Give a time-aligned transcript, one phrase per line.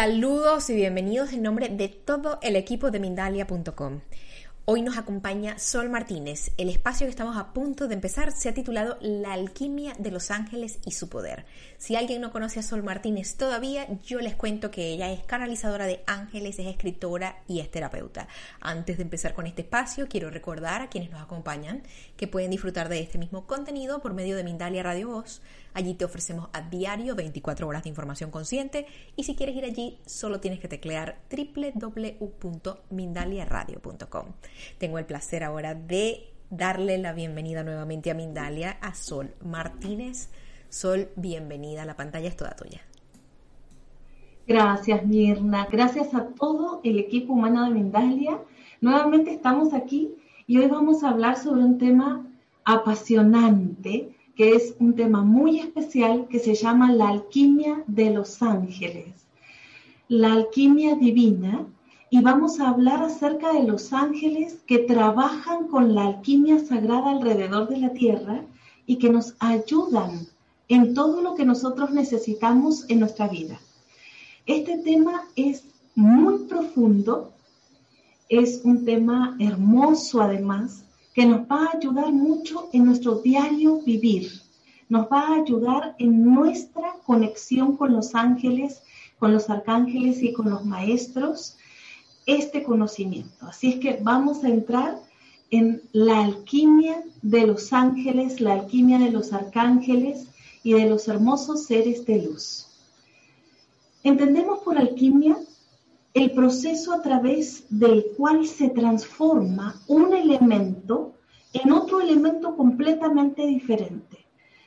[0.00, 4.00] Saludos y bienvenidos en nombre de todo el equipo de Mindalia.com.
[4.64, 6.52] Hoy nos acompaña Sol Martínez.
[6.56, 10.30] El espacio que estamos a punto de empezar se ha titulado La alquimia de los
[10.30, 11.44] ángeles y su poder.
[11.76, 15.84] Si alguien no conoce a Sol Martínez todavía, yo les cuento que ella es canalizadora
[15.84, 18.26] de ángeles, es escritora y es terapeuta.
[18.62, 21.82] Antes de empezar con este espacio, quiero recordar a quienes nos acompañan
[22.16, 25.42] que pueden disfrutar de este mismo contenido por medio de Mindalia Radio Voz
[25.74, 29.98] Allí te ofrecemos a diario 24 horas de información consciente y si quieres ir allí
[30.06, 34.26] solo tienes que teclear www.mindaliaradio.com.
[34.78, 40.30] Tengo el placer ahora de darle la bienvenida nuevamente a Mindalia a Sol Martínez.
[40.68, 42.80] Sol, bienvenida, la pantalla es toda tuya.
[44.46, 48.40] Gracias Mirna, gracias a todo el equipo humano de Mindalia.
[48.80, 50.14] Nuevamente estamos aquí
[50.46, 52.26] y hoy vamos a hablar sobre un tema
[52.64, 59.12] apasionante que es un tema muy especial que se llama la alquimia de los ángeles,
[60.08, 61.66] la alquimia divina,
[62.08, 67.68] y vamos a hablar acerca de los ángeles que trabajan con la alquimia sagrada alrededor
[67.68, 68.42] de la tierra
[68.86, 70.26] y que nos ayudan
[70.68, 73.60] en todo lo que nosotros necesitamos en nuestra vida.
[74.46, 77.34] Este tema es muy profundo,
[78.30, 84.30] es un tema hermoso además, que nos va a ayudar mucho en nuestro diario vivir.
[84.88, 88.82] Nos va a ayudar en nuestra conexión con los ángeles,
[89.18, 91.56] con los arcángeles y con los maestros,
[92.26, 93.46] este conocimiento.
[93.46, 95.00] Así es que vamos a entrar
[95.50, 100.26] en la alquimia de los ángeles, la alquimia de los arcángeles
[100.62, 102.66] y de los hermosos seres de luz.
[104.02, 105.36] Entendemos por alquimia
[106.12, 111.14] el proceso a través del cual se transforma un elemento
[111.52, 114.18] en otro elemento completamente diferente,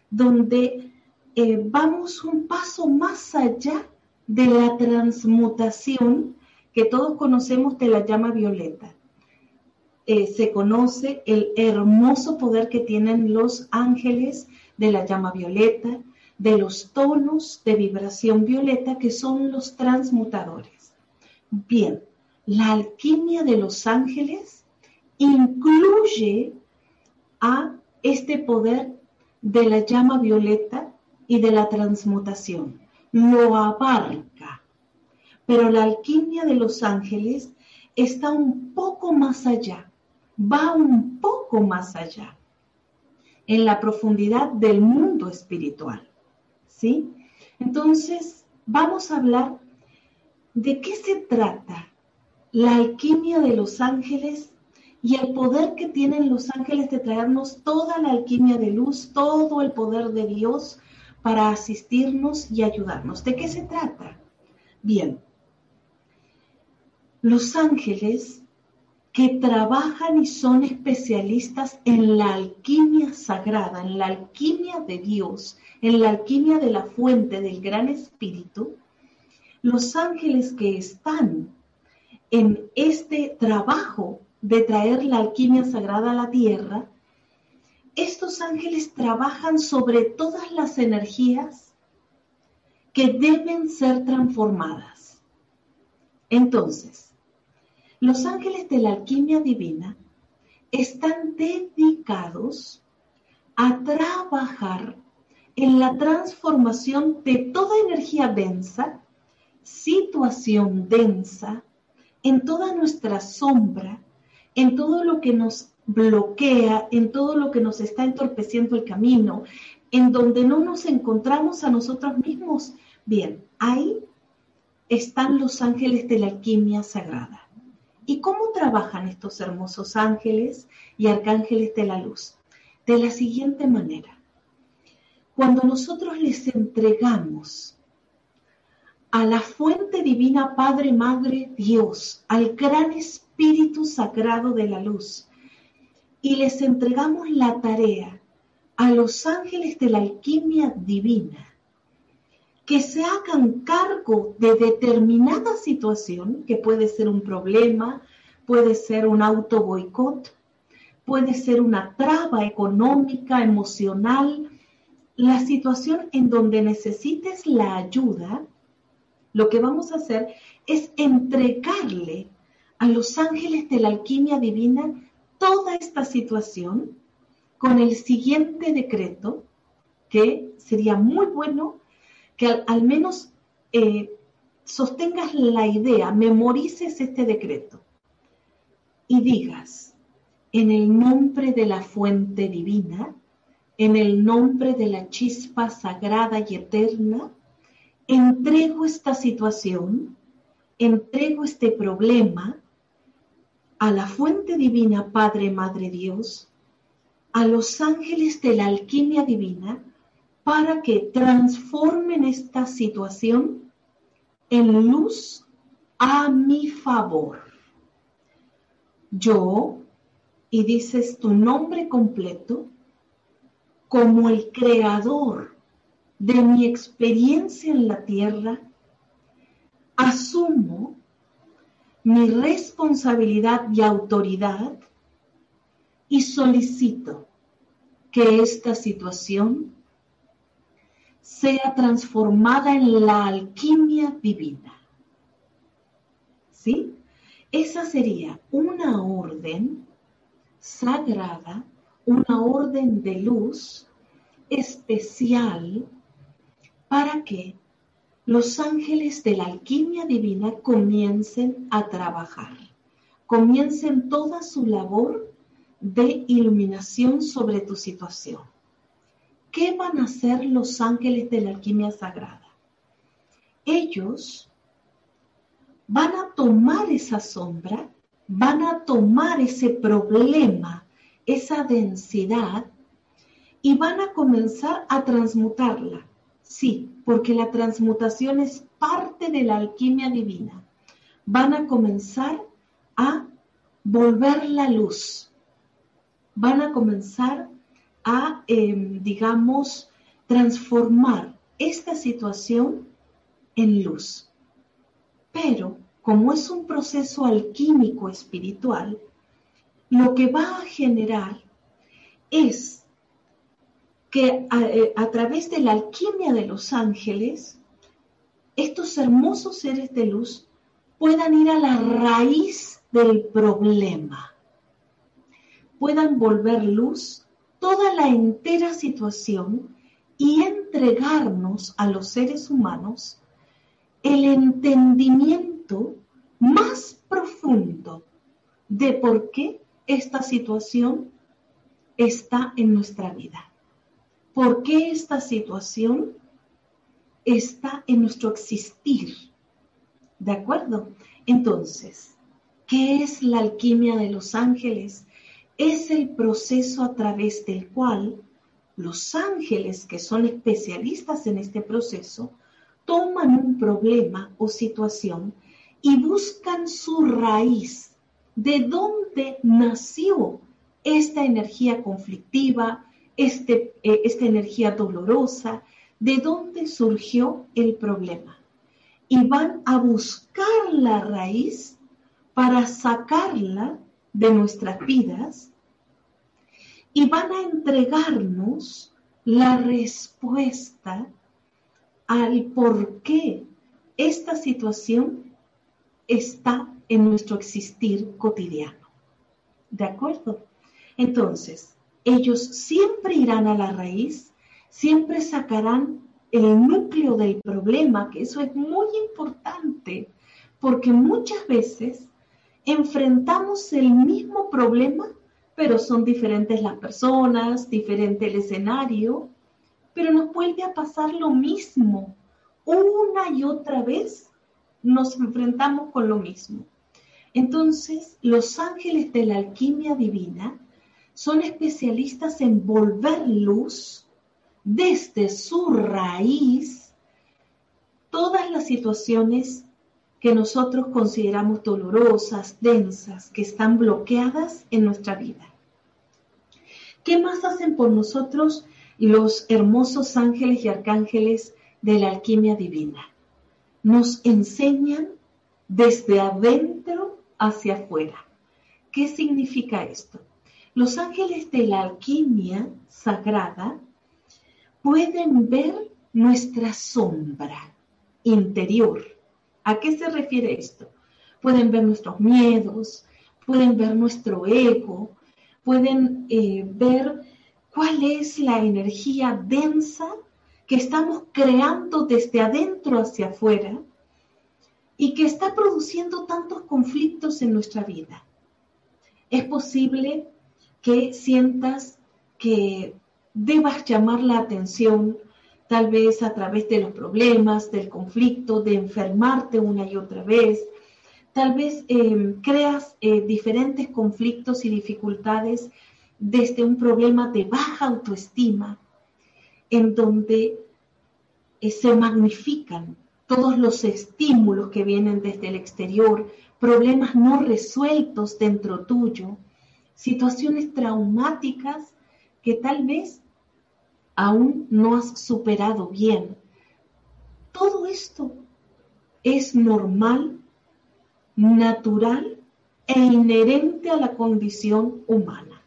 [0.09, 0.92] donde
[1.36, 3.88] eh, vamos un paso más allá
[4.28, 6.36] de la transmutación
[6.74, 8.94] que todos conocemos de la llama violeta.
[10.06, 16.02] Eh, se conoce el hermoso poder que tienen los ángeles de la llama violeta,
[16.38, 20.73] de los tonos de vibración violeta que son los transmutadores.
[21.56, 22.03] Bien,
[22.47, 24.66] la alquimia de los ángeles
[25.19, 26.52] incluye
[27.41, 29.00] a este poder
[29.44, 30.92] de la llama violeta
[31.28, 32.81] y de la transmutación.
[33.12, 34.63] Lo abarca.
[35.46, 37.53] Pero la alquimia de los ángeles
[37.96, 39.92] está un poco más allá,
[40.40, 42.36] va un poco más allá,
[43.46, 46.09] en la profundidad del mundo espiritual.
[46.66, 47.13] ¿Sí?
[47.59, 49.59] Entonces, vamos a hablar
[50.53, 51.88] ¿De qué se trata
[52.52, 54.52] la alquimia de los ángeles
[55.02, 59.62] y el poder que tienen los ángeles de traernos toda la alquimia de luz, todo
[59.62, 60.80] el poder de Dios
[61.24, 63.24] para asistirnos y ayudarnos?
[63.24, 64.19] ¿De qué se trata?
[64.84, 65.19] Bien,
[67.24, 68.44] los ángeles
[69.12, 76.00] que trabajan y son especialistas en la alquimia sagrada, en la alquimia de Dios, en
[76.00, 78.78] la alquimia de la fuente del gran espíritu,
[79.63, 81.50] los ángeles que están
[82.31, 86.90] en este trabajo de traer la alquimia sagrada a la tierra,
[87.96, 91.74] estos ángeles trabajan sobre todas las energías
[92.91, 95.24] que deben ser transformadas.
[96.30, 97.13] Entonces,
[98.01, 99.95] los ángeles de la alquimia divina
[100.72, 102.84] están dedicados
[103.56, 104.97] a trabajar
[105.56, 109.00] en la transformación de toda energía densa
[109.63, 111.63] situación densa,
[112.22, 114.01] en toda nuestra sombra,
[114.56, 119.44] en todo lo que nos bloquea, en todo lo que nos está entorpeciendo el camino,
[119.91, 122.74] en donde no nos encontramos a nosotros mismos.
[123.06, 124.00] Bien, ahí
[124.89, 127.48] están los ángeles de la alquimia sagrada.
[128.06, 130.68] ¿Y cómo trabajan estos hermosos ángeles
[130.98, 132.36] y arcángeles de la luz?
[132.86, 134.18] De la siguiente manera.
[135.36, 137.77] Cuando nosotros les entregamos
[139.13, 145.27] a la fuente divina Padre, Madre, Dios, al gran Espíritu Sagrado de la Luz.
[146.24, 148.19] Y les entregamos la tarea
[148.75, 151.54] a los ángeles de la alquimia divina
[152.65, 158.01] que se hagan cargo de determinada situación, que puede ser un problema,
[158.48, 160.36] puede ser un auto boicot,
[161.06, 164.50] puede ser una traba económica, emocional,
[165.16, 168.48] la situación en donde necesites la ayuda
[169.33, 170.35] lo que vamos a hacer
[170.68, 172.27] es entregarle
[172.77, 174.94] a los ángeles de la alquimia divina
[175.38, 176.97] toda esta situación
[177.57, 179.44] con el siguiente decreto,
[180.09, 181.80] que sería muy bueno
[182.38, 183.33] que al, menos
[183.71, 184.12] eh,
[184.63, 187.81] sostengas la idea, memorices este decreto
[189.07, 189.95] y digas,
[190.51, 193.15] en el nombre de la fuente divina,
[193.77, 197.31] en el nombre de la chispa sagrada y eterna,
[198.08, 200.16] entrego esta situación,
[200.78, 202.58] entrego este problema
[203.80, 206.50] a la fuente divina Padre, Madre Dios,
[207.32, 209.84] a los ángeles de la alquimia divina,
[210.44, 213.72] para que transformen esta situación
[214.50, 215.46] en luz
[215.98, 217.40] a mi favor.
[219.10, 219.78] Yo,
[220.50, 222.68] y dices tu nombre completo,
[223.88, 225.53] como el creador
[226.24, 228.62] de mi experiencia en la tierra,
[229.98, 230.96] asumo
[232.06, 234.80] mi responsabilidad y autoridad
[236.08, 237.28] y solicito
[238.10, 239.75] que esta situación
[241.20, 244.80] sea transformada en la alquimia divina.
[246.52, 246.96] ¿Sí?
[247.52, 249.86] Esa sería una orden
[250.58, 251.66] sagrada,
[252.06, 253.88] una orden de luz
[254.50, 255.90] especial
[256.94, 257.56] para que
[258.28, 262.56] los ángeles de la alquimia divina comiencen a trabajar,
[263.25, 265.34] comiencen toda su labor
[265.80, 268.44] de iluminación sobre tu situación.
[269.50, 272.48] ¿Qué van a hacer los ángeles de la alquimia sagrada?
[273.66, 274.51] Ellos
[275.88, 277.90] van a tomar esa sombra,
[278.28, 280.86] van a tomar ese problema,
[281.25, 282.68] esa densidad,
[283.63, 286.06] y van a comenzar a transmutarla.
[286.44, 290.63] Sí, porque la transmutación es parte de la alquimia divina.
[291.25, 292.42] Van a comenzar
[292.95, 293.25] a
[293.84, 295.31] volver la luz.
[296.36, 297.50] Van a comenzar
[298.04, 299.90] a, em, digamos,
[300.28, 302.88] transformar esta situación
[303.56, 304.30] en luz.
[305.31, 309.00] Pero como es un proceso alquímico espiritual,
[309.90, 311.42] lo que va a generar
[312.30, 312.82] es
[314.13, 317.57] que a, eh, a, través de la alquimia de los ángeles,
[318.56, 320.48] estos hermosos seres de luz
[321.00, 324.36] puedan ir a la raíz del problema,
[325.80, 327.25] puedan volver luz
[327.57, 329.75] toda la entera situación
[330.19, 333.19] y entregarnos a los seres humanos
[334.04, 335.95] el entendimiento
[336.38, 338.04] más profundo
[338.69, 341.09] de por qué esta situación
[341.98, 343.50] está en nuestra vida.
[344.33, 346.13] ¿Por qué esta situación
[347.24, 349.15] está en nuestro existir?
[350.18, 350.89] ¿De acuerdo?
[351.25, 352.15] Entonces,
[352.65, 355.06] ¿qué es la alquimia de los ángeles?
[355.57, 358.24] Es el proceso a través del cual
[358.75, 362.31] los ángeles, que son especialistas en este proceso,
[362.85, 365.33] toman un problema o situación
[365.81, 367.91] y buscan su raíz,
[368.35, 370.41] de dónde nació
[370.83, 375.63] esta energía conflictiva, este, eh, esta energía dolorosa,
[376.00, 378.38] de dónde surgió el problema.
[379.07, 381.78] Y van a buscar la raíz
[382.33, 383.78] para sacarla
[384.11, 385.52] de nuestras vidas
[386.94, 388.94] y van a entregarnos
[389.26, 391.07] la respuesta
[392.07, 393.45] al por qué
[393.97, 395.35] esta situación
[396.07, 398.88] está en nuestro existir cotidiano.
[399.71, 400.45] ¿De acuerdo?
[400.97, 404.33] Entonces, ellos siempre irán a la raíz,
[404.69, 410.10] siempre sacarán el núcleo del problema, que eso es muy importante,
[410.60, 412.07] porque muchas veces
[412.66, 415.07] enfrentamos el mismo problema,
[415.56, 419.30] pero son diferentes las personas, diferente el escenario,
[419.94, 422.16] pero nos vuelve a pasar lo mismo
[422.66, 424.30] una y otra vez
[424.81, 426.66] nos enfrentamos con lo mismo.
[427.33, 430.60] Entonces, los ángeles de la alquimia divina
[431.14, 434.08] son especialistas en volver luz
[434.64, 436.94] desde su raíz
[438.10, 439.66] todas las situaciones
[440.20, 445.54] que nosotros consideramos dolorosas, densas, que están bloqueadas en nuestra vida.
[447.04, 448.66] ¿Qué más hacen por nosotros
[448.98, 453.14] los hermosos ángeles y arcángeles de la alquimia divina?
[453.84, 455.10] nos enseñan
[455.68, 458.26] desde adentro hacia afuera.
[458.92, 460.20] ¿Qué significa esto?
[460.75, 463.80] Los ángeles de la alquimia sagrada
[464.81, 467.75] pueden ver nuestra sombra
[468.23, 469.06] interior.
[469.63, 470.89] ¿A qué se refiere esto?
[471.44, 473.06] Pueden ver nuestros miedos,
[473.45, 475.11] pueden ver nuestro ego,
[475.63, 477.21] pueden eh, ver
[477.71, 480.07] cuál es la energía densa
[480.65, 483.80] que estamos creando desde adentro hacia afuera
[484.97, 488.25] y que está produciendo tantos conflictos en nuestra vida.
[489.30, 490.32] Es posible
[490.83, 491.97] que sientas
[492.37, 492.94] que
[493.33, 495.18] debas llamar la atención
[495.68, 500.59] tal vez a través de los problemas, del conflicto, de enfermarte una y otra vez.
[501.31, 505.71] Tal vez em, creas eh, diferentes conflictos y dificultades
[506.19, 508.78] desde un problema de baja autoestima,
[509.69, 510.59] en donde
[511.61, 518.82] eh, se magnifican todos los estímulos que vienen desde el exterior, problemas no resueltos dentro
[518.82, 519.38] tuyo,
[519.95, 521.93] situaciones traumáticas
[522.41, 523.21] que tal vez
[524.15, 526.38] aún no has superado bien.
[527.52, 528.36] Todo esto
[529.23, 530.39] es normal,
[531.36, 532.39] natural
[532.88, 535.62] e inherente a la condición humana.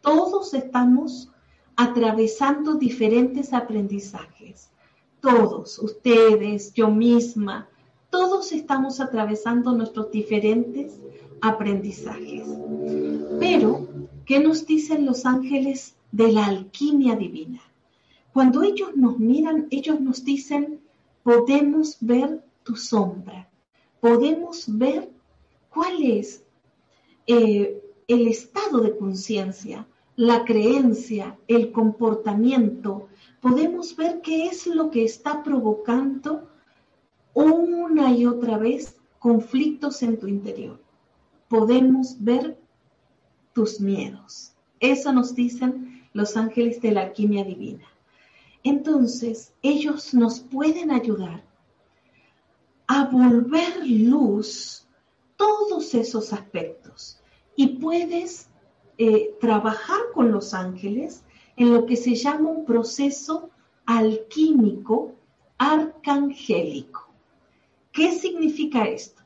[0.00, 1.30] Todos estamos
[1.76, 4.70] atravesando diferentes aprendizajes.
[5.20, 7.68] Todos, ustedes, yo misma,
[8.10, 11.00] todos estamos atravesando nuestros diferentes
[11.40, 12.48] aprendizajes.
[13.38, 13.88] Pero,
[14.24, 17.60] ¿qué nos dicen los ángeles de la alquimia divina?
[18.32, 20.80] Cuando ellos nos miran, ellos nos dicen,
[21.22, 23.48] podemos ver tu sombra,
[24.00, 25.10] podemos ver
[25.70, 26.44] cuál es
[27.26, 33.08] eh, el estado de conciencia, la creencia, el comportamiento,
[33.40, 36.48] podemos ver qué es lo que está provocando
[37.34, 40.80] una y otra vez conflictos en tu interior.
[41.48, 42.58] Podemos ver
[43.52, 44.52] tus miedos.
[44.80, 47.86] Eso nos dicen los ángeles de la alquimia divina.
[48.62, 51.44] Entonces, ellos nos pueden ayudar
[52.86, 54.86] a volver luz
[55.36, 57.20] todos esos aspectos
[57.54, 58.48] y puedes
[58.98, 61.22] eh, trabajar con los ángeles
[61.56, 63.50] en lo que se llama un proceso
[63.86, 65.14] alquímico
[65.58, 67.08] arcangélico.
[67.92, 69.17] ¿Qué significa esto?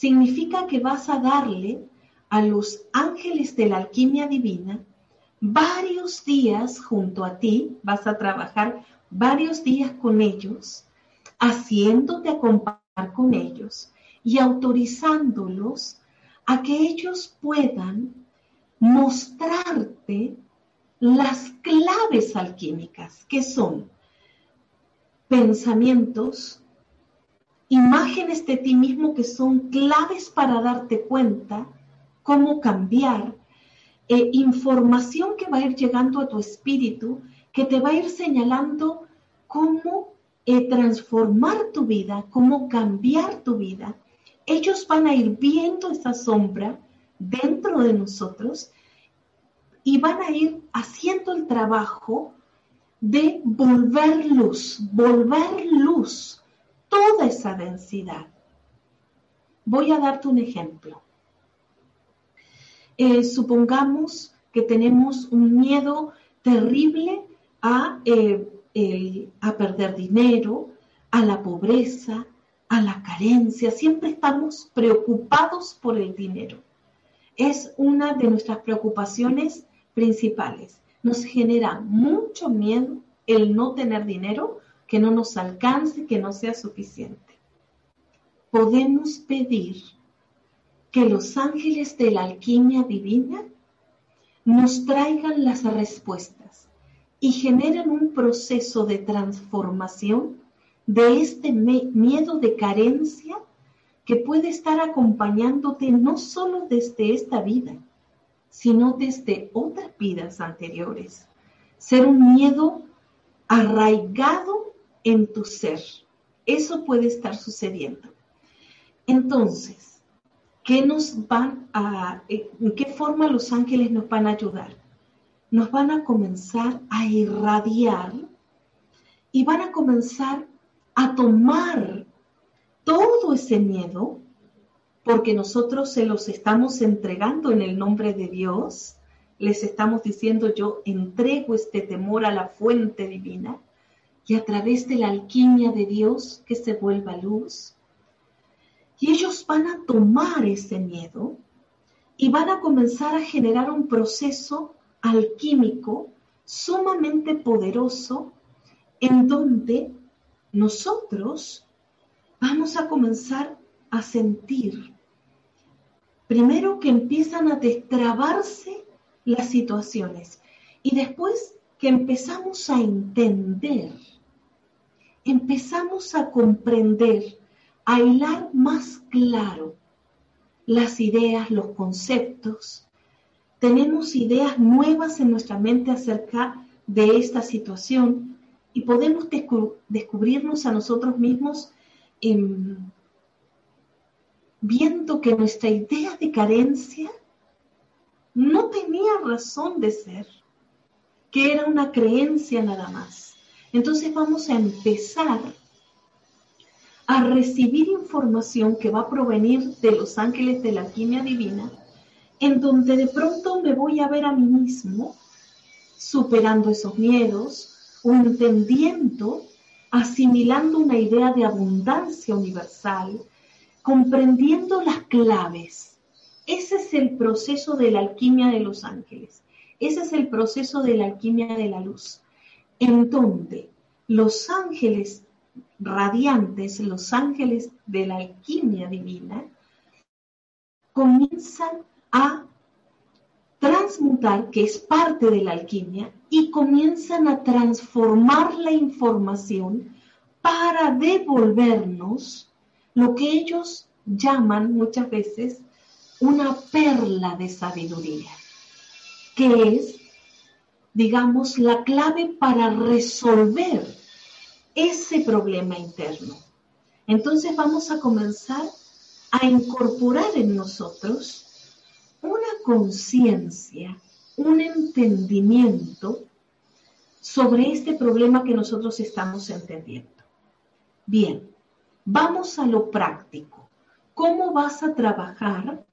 [0.00, 1.86] Significa que vas a darle
[2.30, 4.82] a los ángeles de la alquimia divina
[5.42, 10.86] varios días junto a ti, vas a trabajar varios días con ellos,
[11.38, 13.92] haciéndote acompañar con ellos
[14.24, 16.00] y autorizándolos
[16.46, 18.14] a que ellos puedan
[18.78, 20.34] mostrarte
[20.98, 23.90] las claves alquímicas, que son
[25.28, 26.59] pensamientos,
[27.70, 31.66] imágenes de ti mismo que son claves para darte cuenta
[32.24, 33.34] cómo cambiar,
[34.08, 37.20] eh, información que va a ir llegando a tu espíritu,
[37.52, 39.06] que te va a ir señalando
[39.46, 40.14] cómo
[40.46, 43.96] eh, transformar tu vida, cómo cambiar tu vida.
[44.46, 46.76] Ellos van a ir viendo esa sombra
[47.20, 48.72] dentro de nosotros
[49.84, 52.34] y van a ir haciendo el trabajo
[53.00, 56.39] de volver luz, volver luz,
[56.90, 58.26] toda esa densidad.
[59.64, 61.00] Voy a darte un ejemplo.
[62.98, 67.24] Eh, supongamos que tenemos un miedo terrible
[67.62, 70.68] a, eh, a perder dinero,
[71.10, 72.26] a la pobreza,
[72.68, 73.70] a la carencia.
[73.70, 76.58] Siempre estamos preocupados por el dinero.
[77.36, 80.80] Es una de nuestras preocupaciones principales.
[81.02, 84.58] Nos genera mucho miedo el no tener dinero,
[84.90, 87.38] que no nos alcance, que no sea suficiente.
[88.50, 89.84] Podemos pedir
[90.90, 93.44] que los ángeles de la alquimia divina
[94.44, 96.68] nos traigan las respuestas
[97.20, 100.40] y generen un proceso de transformación
[100.88, 103.38] de este miedo de carencia
[104.04, 107.76] que puede estar acompañándote no solo desde esta vida,
[108.48, 111.28] sino desde otras vidas anteriores.
[111.78, 112.82] Ser un miedo
[113.46, 114.69] arraigado
[115.04, 115.80] en tu ser.
[116.46, 118.08] Eso puede estar sucediendo.
[119.06, 120.02] Entonces,
[120.64, 124.76] ¿qué nos van a, en qué forma los ángeles nos van a ayudar?
[125.50, 128.12] Nos van a comenzar a irradiar
[129.32, 130.46] y van a comenzar
[130.94, 132.06] a tomar
[132.84, 134.20] todo ese miedo
[135.04, 138.96] porque nosotros se los estamos entregando en el nombre de Dios,
[139.38, 143.58] les estamos diciendo yo entrego este temor a la fuente divina
[144.26, 147.74] y a través de la alquimia de Dios que se vuelva luz.
[148.98, 151.38] Y ellos van a tomar ese miedo
[152.16, 156.10] y van a comenzar a generar un proceso alquímico
[156.44, 158.32] sumamente poderoso
[159.00, 159.92] en donde
[160.52, 161.66] nosotros
[162.40, 163.58] vamos a comenzar
[163.90, 164.94] a sentir.
[166.26, 168.84] Primero que empiezan a destrabarse
[169.24, 170.40] las situaciones
[170.82, 173.92] y después que empezamos a entender,
[175.24, 177.38] empezamos a comprender
[177.84, 179.74] a hilar más claro
[180.66, 182.86] las ideas, los conceptos.
[183.58, 188.38] Tenemos ideas nuevas en nuestra mente acerca de esta situación
[188.72, 189.28] y podemos
[189.88, 191.72] descubrirnos a nosotros mismos
[194.60, 197.10] viendo que nuestra idea de carencia
[198.34, 200.26] no tenía razón de ser,
[201.30, 203.29] que era una creencia nada más.
[203.72, 205.40] Entonces vamos a empezar
[207.06, 211.70] a recibir información que va a provenir de los ángeles de la alquimia divina,
[212.40, 215.16] en donde de pronto me voy a ver a mí mismo
[215.96, 219.44] superando esos miedos o entendiendo,
[219.90, 223.20] asimilando una idea de abundancia universal,
[223.82, 225.98] comprendiendo las claves.
[226.46, 229.42] Ese es el proceso de la alquimia de los ángeles.
[229.78, 232.20] Ese es el proceso de la alquimia de la luz,
[232.80, 233.70] en donde
[234.08, 235.22] los ángeles
[235.78, 239.44] radiantes, los ángeles de la alquimia divina,
[240.92, 242.44] comienzan a
[243.60, 249.94] transmutar, que es parte de la alquimia, y comienzan a transformar la información
[250.42, 252.50] para devolvernos
[252.94, 255.60] lo que ellos llaman muchas veces
[256.18, 258.30] una perla de sabiduría
[259.40, 259.99] que es,
[260.92, 263.96] digamos, la clave para resolver
[264.74, 266.36] ese problema interno.
[267.06, 268.62] Entonces vamos a comenzar
[269.30, 271.46] a incorporar en nosotros
[272.22, 273.96] una conciencia,
[274.36, 276.24] un entendimiento
[277.20, 280.10] sobre este problema que nosotros estamos entendiendo.
[281.06, 281.50] Bien,
[282.04, 283.68] vamos a lo práctico.
[284.14, 285.84] ¿Cómo vas a trabajar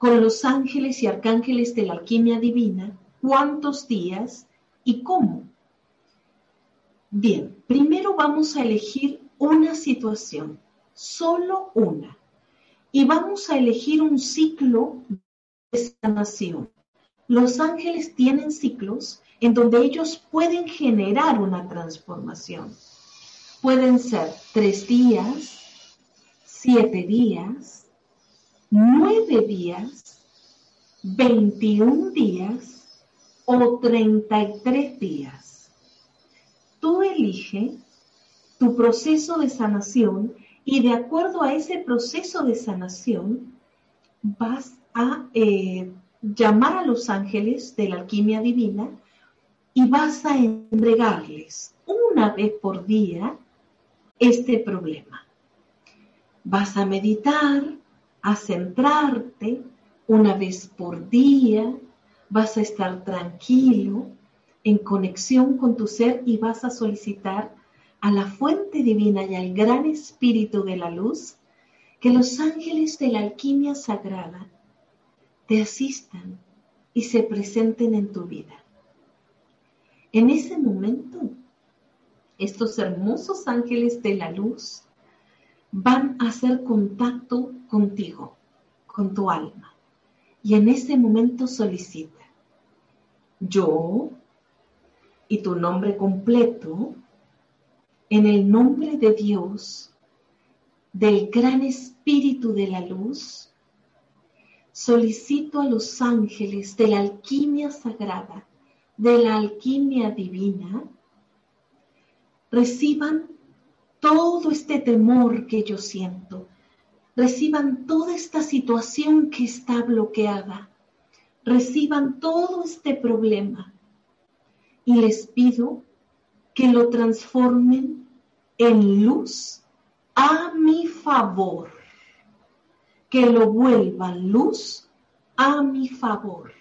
[0.00, 4.46] con los ángeles y arcángeles de la alquimia divina, cuántos días
[4.84, 5.44] y cómo.
[7.10, 10.60] Bien, primero vamos a elegir una situación,
[10.94, 12.16] solo una,
[12.92, 15.02] y vamos a elegir un ciclo
[15.72, 16.70] de sanación.
[17.26, 22.74] Los ángeles tienen ciclos en donde ellos pueden generar una transformación.
[23.62, 25.60] Pueden ser tres días,
[26.44, 27.86] siete días,
[28.70, 30.20] nueve días,
[31.02, 32.79] 21 días
[33.58, 35.72] o 33 días.
[36.78, 37.76] Tú elige
[38.58, 40.34] tu proceso de sanación
[40.64, 43.54] y de acuerdo a ese proceso de sanación
[44.22, 45.90] vas a eh,
[46.22, 48.88] llamar a los ángeles de la alquimia divina
[49.74, 53.36] y vas a entregarles una vez por día
[54.18, 55.26] este problema.
[56.44, 57.64] Vas a meditar,
[58.22, 59.62] a centrarte
[60.06, 61.74] una vez por día,
[62.30, 64.06] vas a estar tranquilo,
[64.64, 67.54] en conexión con tu ser y vas a solicitar
[68.00, 71.36] a la fuente divina y al gran espíritu de la luz
[72.00, 74.46] que los ángeles de la alquimia sagrada
[75.46, 76.38] te asistan
[76.94, 78.64] y se presenten en tu vida.
[80.12, 81.20] En ese momento,
[82.38, 84.82] estos hermosos ángeles de la luz
[85.72, 88.36] van a hacer contacto contigo,
[88.86, 89.74] con tu alma.
[90.42, 92.19] Y en ese momento solicita,
[93.40, 94.10] yo
[95.28, 96.94] y tu nombre completo,
[98.08, 99.90] en el nombre de Dios,
[100.92, 103.50] del gran Espíritu de la Luz,
[104.72, 108.46] solicito a los ángeles de la alquimia sagrada,
[108.96, 110.84] de la alquimia divina,
[112.50, 113.30] reciban
[114.00, 116.48] todo este temor que yo siento,
[117.14, 120.69] reciban toda esta situación que está bloqueada,
[121.44, 123.72] reciban todo este problema
[124.84, 125.82] y les pido
[126.54, 128.08] que lo transformen
[128.58, 129.62] en luz
[130.14, 131.70] a mi favor,
[133.08, 134.88] que lo vuelvan luz
[135.36, 136.52] a mi favor.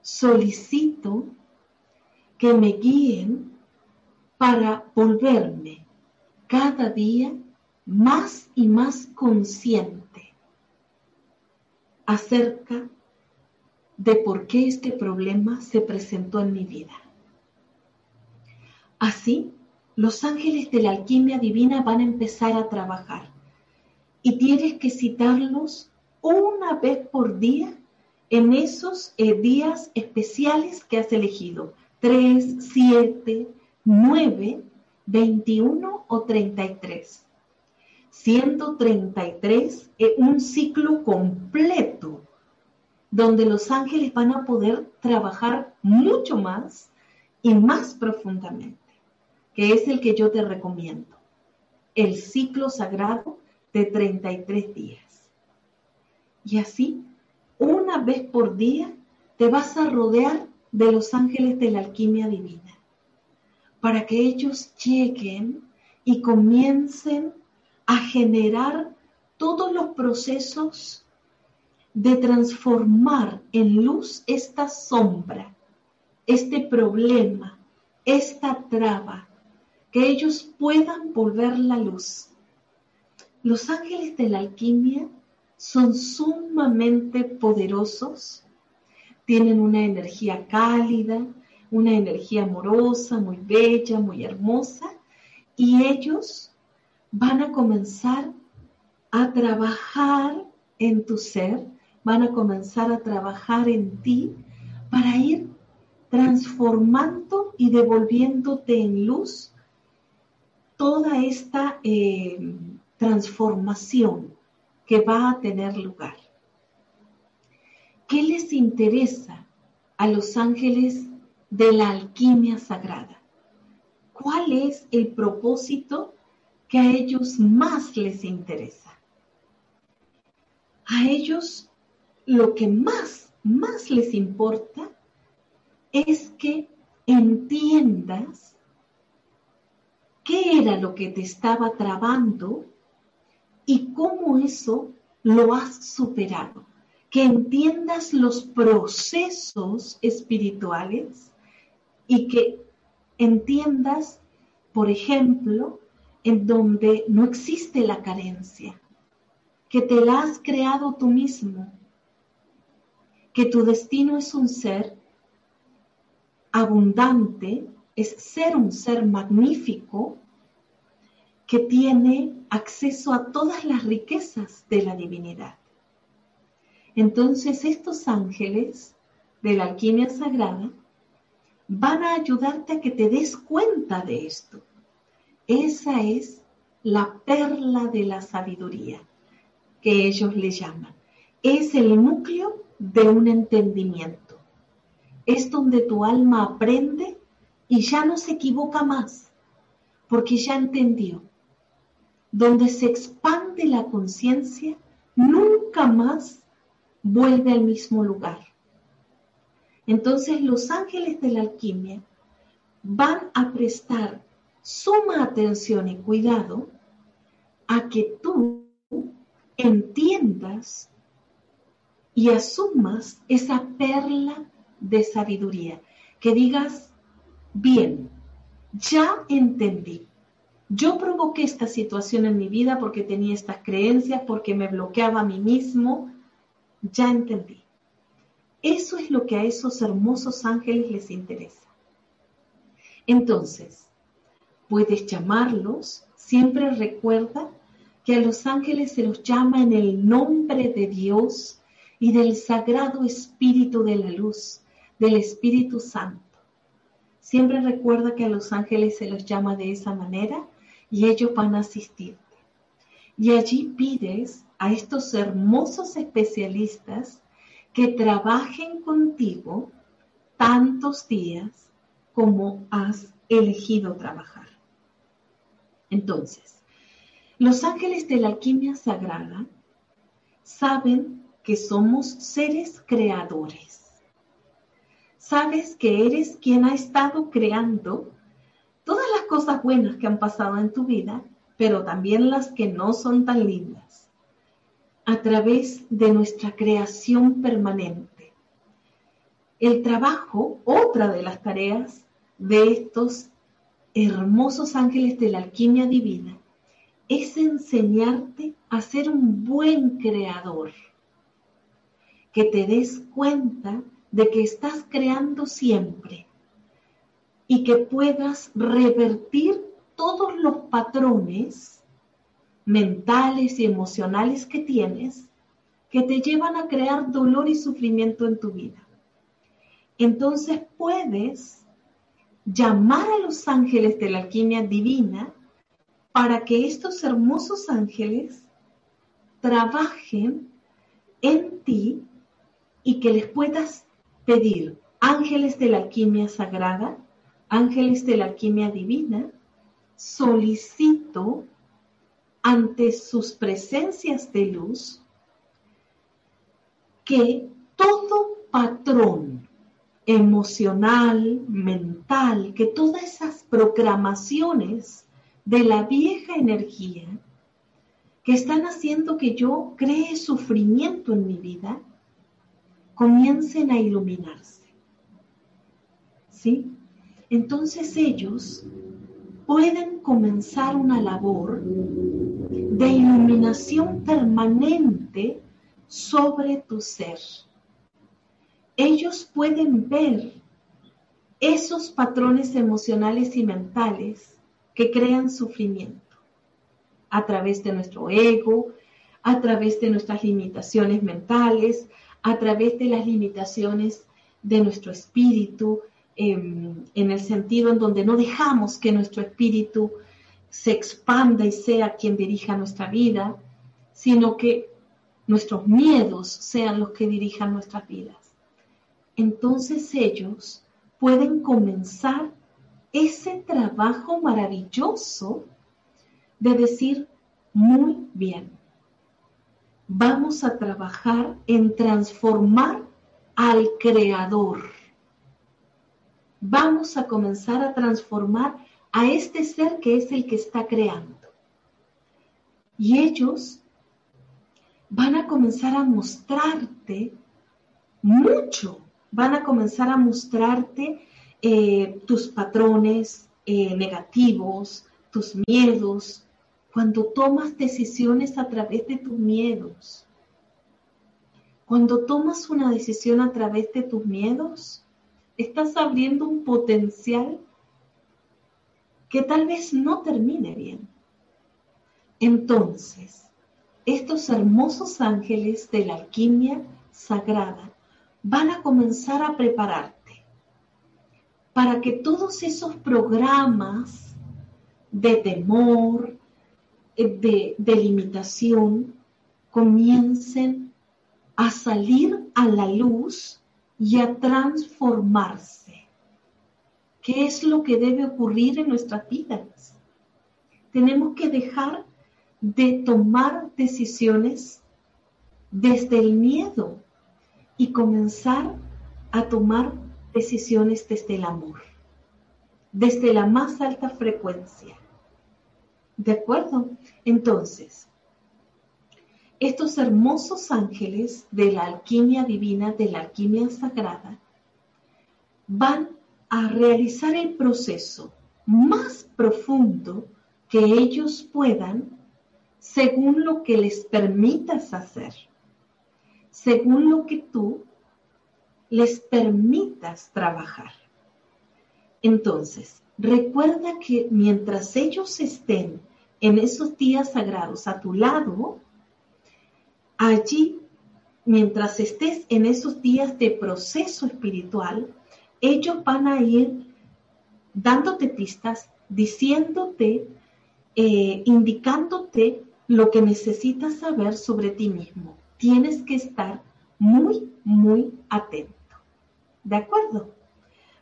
[0.00, 1.26] Solicito
[2.38, 3.58] que me guíen
[4.38, 5.86] para volverme
[6.46, 7.34] cada día
[7.84, 9.99] más y más consciente
[12.10, 12.88] acerca
[13.96, 16.92] de por qué este problema se presentó en mi vida.
[18.98, 19.52] Así,
[19.94, 23.30] los ángeles de la alquimia divina van a empezar a trabajar
[24.22, 27.78] y tienes que citarlos una vez por día
[28.28, 31.74] en esos eh, días especiales que has elegido.
[32.00, 33.46] Tres, siete,
[33.84, 34.64] 9,
[35.06, 37.24] 21 o 33.
[38.22, 42.20] 133 es un ciclo completo
[43.10, 46.90] donde los ángeles van a poder trabajar mucho más
[47.40, 48.78] y más profundamente,
[49.54, 51.16] que es el que yo te recomiendo.
[51.94, 53.38] el ciclo sagrado
[53.72, 55.30] de 33 días.
[56.44, 57.04] Y así,
[57.58, 58.94] una vez por día,
[59.36, 62.78] te vas a rodear de los ángeles de la alquimia divina,
[63.80, 65.62] para que ellos lleguen
[66.04, 67.39] y comiencen
[67.90, 68.94] a generar
[69.36, 71.04] todos los procesos
[71.92, 75.52] de transformar en luz esta sombra,
[76.24, 77.58] este problema,
[78.04, 79.28] esta traba,
[79.90, 82.28] que ellos puedan volver la luz.
[83.42, 85.08] Los ángeles de la alquimia
[85.56, 88.44] son sumamente poderosos,
[89.24, 91.26] tienen una energía cálida,
[91.72, 94.86] una energía amorosa, muy bella, muy hermosa,
[95.56, 96.50] y ellos
[97.10, 98.32] van a comenzar
[99.10, 100.44] a trabajar
[100.78, 101.66] en tu ser,
[102.04, 104.36] van a comenzar a trabajar en ti
[104.90, 105.48] para ir
[106.08, 109.52] transformando y devolviéndote en luz
[110.76, 112.54] toda esta eh,
[112.96, 114.34] transformación
[114.86, 116.16] que va a tener lugar.
[118.08, 119.46] ¿Qué les interesa
[119.96, 121.06] a los ángeles
[121.50, 123.22] de la alquimia sagrada?
[124.12, 126.14] ¿Cuál es el propósito
[126.70, 128.96] que a ellos más les interesa?
[130.86, 131.68] A ellos
[132.26, 134.88] lo que más, más les importa
[135.90, 136.70] es que
[137.06, 138.54] entiendas
[140.22, 142.64] qué era lo que te estaba trabando
[143.66, 144.92] y cómo eso
[145.24, 146.64] lo has superado.
[147.10, 151.32] Que entiendas los procesos espirituales
[152.06, 152.64] y que
[153.18, 154.20] entiendas,
[154.72, 155.79] por ejemplo,
[156.24, 158.80] en donde no existe la carencia,
[159.68, 161.72] que te la has creado tú mismo,
[163.32, 164.96] que tu destino es un ser
[166.52, 170.18] abundante, es ser un ser magnífico
[171.46, 175.56] que tiene acceso a todas las riquezas de la divinidad.
[176.94, 178.94] Entonces estos ángeles
[179.42, 180.70] de la alquimia sagrada
[181.68, 184.60] van a ayudarte a que te des cuenta de esto.
[185.50, 186.44] Esa es
[186.84, 189.00] la perla de la sabiduría
[189.82, 190.94] que ellos le llaman.
[191.42, 194.38] Es el núcleo de un entendimiento.
[195.26, 197.18] Es donde tu alma aprende
[197.66, 199.32] y ya no se equivoca más,
[200.08, 201.20] porque ya entendió
[202.30, 204.76] donde se expande la conciencia,
[205.16, 206.44] nunca más
[207.02, 208.38] vuelve al mismo lugar.
[209.88, 212.00] Entonces los ángeles de la alquimia
[212.84, 214.29] van a prestar
[214.62, 216.68] suma atención y cuidado
[217.66, 218.64] a que tú
[219.56, 220.90] entiendas
[222.14, 224.44] y asumas esa perla
[224.80, 225.80] de sabiduría,
[226.18, 226.92] que digas,
[227.54, 228.10] bien,
[228.72, 230.08] ya entendí,
[230.72, 235.24] yo provoqué esta situación en mi vida porque tenía estas creencias, porque me bloqueaba a
[235.24, 236.12] mí mismo.
[236.80, 237.64] Ya entendí.
[238.62, 241.68] Eso es lo que a esos hermosos ángeles les interesa.
[243.04, 243.89] Entonces,
[244.70, 247.50] puedes llamarlos, siempre recuerda
[248.04, 251.60] que a los ángeles se los llama en el nombre de Dios
[251.98, 254.60] y del Sagrado Espíritu de la Luz,
[255.00, 256.22] del Espíritu Santo.
[257.18, 260.46] Siempre recuerda que a los ángeles se los llama de esa manera
[260.88, 262.36] y ellos van a asistirte.
[263.18, 267.20] Y allí pides a estos hermosos especialistas
[267.72, 269.72] que trabajen contigo
[270.36, 271.70] tantos días
[272.14, 274.49] como has elegido trabajar.
[275.90, 276.62] Entonces,
[277.38, 279.46] los ángeles de la alquimia sagrada
[280.42, 284.02] saben que somos seres creadores.
[285.18, 288.10] Sabes que eres quien ha estado creando
[288.84, 291.22] todas las cosas buenas que han pasado en tu vida,
[291.56, 294.08] pero también las que no son tan lindas,
[295.04, 298.32] a través de nuestra creación permanente.
[299.58, 302.04] El trabajo, otra de las tareas
[302.38, 303.28] de estos
[303.94, 306.38] hermosos ángeles de la alquimia divina,
[307.08, 310.72] es enseñarte a ser un buen creador,
[312.32, 316.26] que te des cuenta de que estás creando siempre
[317.48, 319.60] y que puedas revertir
[319.96, 321.82] todos los patrones
[322.64, 325.28] mentales y emocionales que tienes
[325.90, 328.86] que te llevan a crear dolor y sufrimiento en tu vida.
[329.98, 331.59] Entonces puedes
[332.52, 335.32] llamar a los ángeles de la alquimia divina
[336.12, 338.44] para que estos hermosos ángeles
[339.40, 340.50] trabajen
[341.22, 342.02] en ti
[342.82, 343.84] y que les puedas
[344.24, 346.96] pedir ángeles de la alquimia sagrada
[347.50, 349.28] ángeles de la alquimia divina,
[349.96, 351.44] solicito
[352.42, 355.02] ante sus presencias de luz
[357.04, 359.39] que todo patrón
[360.06, 365.06] emocional, mental, que todas esas programaciones
[365.44, 367.06] de la vieja energía
[368.22, 371.80] que están haciendo que yo cree sufrimiento en mi vida,
[372.94, 374.60] comiencen a iluminarse.
[376.30, 376.70] ¿Sí?
[377.30, 378.66] Entonces ellos
[379.46, 385.40] pueden comenzar una labor de iluminación permanente
[385.86, 387.18] sobre tu ser.
[388.82, 390.32] Ellos pueden ver
[391.38, 394.38] esos patrones emocionales y mentales
[394.74, 396.16] que crean sufrimiento
[397.10, 398.68] a través de nuestro ego,
[399.22, 401.90] a través de nuestras limitaciones mentales,
[402.22, 404.06] a través de las limitaciones
[404.42, 405.82] de nuestro espíritu,
[406.16, 409.92] em, en el sentido en donde no dejamos que nuestro espíritu
[410.48, 413.36] se expanda y sea quien dirija nuestra vida,
[413.92, 414.70] sino que
[415.26, 418.19] nuestros miedos sean los que dirijan nuestras vidas.
[419.20, 420.64] Entonces ellos
[420.98, 422.30] pueden comenzar
[422.90, 425.44] ese trabajo maravilloso
[426.38, 427.06] de decir,
[427.52, 428.50] muy bien,
[429.86, 432.82] vamos a trabajar en transformar
[433.36, 434.62] al creador.
[436.40, 438.56] Vamos a comenzar a transformar
[438.90, 441.28] a este ser que es el que está creando.
[442.78, 443.60] Y ellos
[444.88, 447.12] van a comenzar a mostrarte
[448.00, 448.80] mucho,
[449.10, 451.00] van a comenzar a mostrarte
[451.42, 456.24] eh, tus patrones eh, negativos, tus miedos,
[456.72, 460.06] cuando tomas decisiones a través de tus miedos.
[461.66, 464.84] Cuando tomas una decisión a través de tus miedos,
[465.36, 467.38] estás abriendo un potencial
[469.08, 470.88] que tal vez no termine bien.
[472.20, 473.30] Entonces,
[473.86, 477.72] estos hermosos ángeles de la alquimia sagrada
[478.22, 480.24] van a comenzar a prepararte
[481.52, 484.14] para que todos esos programas
[484.90, 486.16] de temor,
[486.96, 488.94] de, de limitación,
[489.50, 490.72] comiencen
[491.36, 493.40] a salir a la luz
[493.78, 495.88] y a transformarse.
[497.02, 499.74] ¿Qué es lo que debe ocurrir en nuestras vidas?
[500.72, 501.84] Tenemos que dejar
[502.40, 504.60] de tomar decisiones
[505.50, 506.78] desde el miedo
[507.60, 508.56] y comenzar
[509.12, 509.74] a tomar
[510.14, 511.60] decisiones desde el amor,
[512.72, 514.78] desde la más alta frecuencia.
[515.98, 516.70] ¿De acuerdo?
[517.04, 517.86] Entonces,
[519.38, 524.18] estos hermosos ángeles de la alquimia divina, de la alquimia sagrada,
[525.46, 525.90] van
[526.30, 528.10] a realizar el proceso
[528.46, 530.08] más profundo
[530.48, 531.90] que ellos puedan
[532.58, 535.12] según lo que les permitas hacer,
[536.42, 537.64] según lo que tú
[538.70, 540.72] les permitas trabajar.
[542.02, 545.80] Entonces, recuerda que mientras ellos estén
[546.20, 548.58] en esos días sagrados a tu lado,
[549.98, 550.60] allí,
[551.26, 554.94] mientras estés en esos días de proceso espiritual,
[555.42, 556.74] ellos van a ir
[557.52, 560.08] dándote pistas, diciéndote,
[560.74, 565.19] eh, indicándote lo que necesitas saber sobre ti mismo.
[565.40, 566.42] Tienes que estar
[566.78, 568.76] muy, muy atento.
[569.42, 570.14] ¿De acuerdo?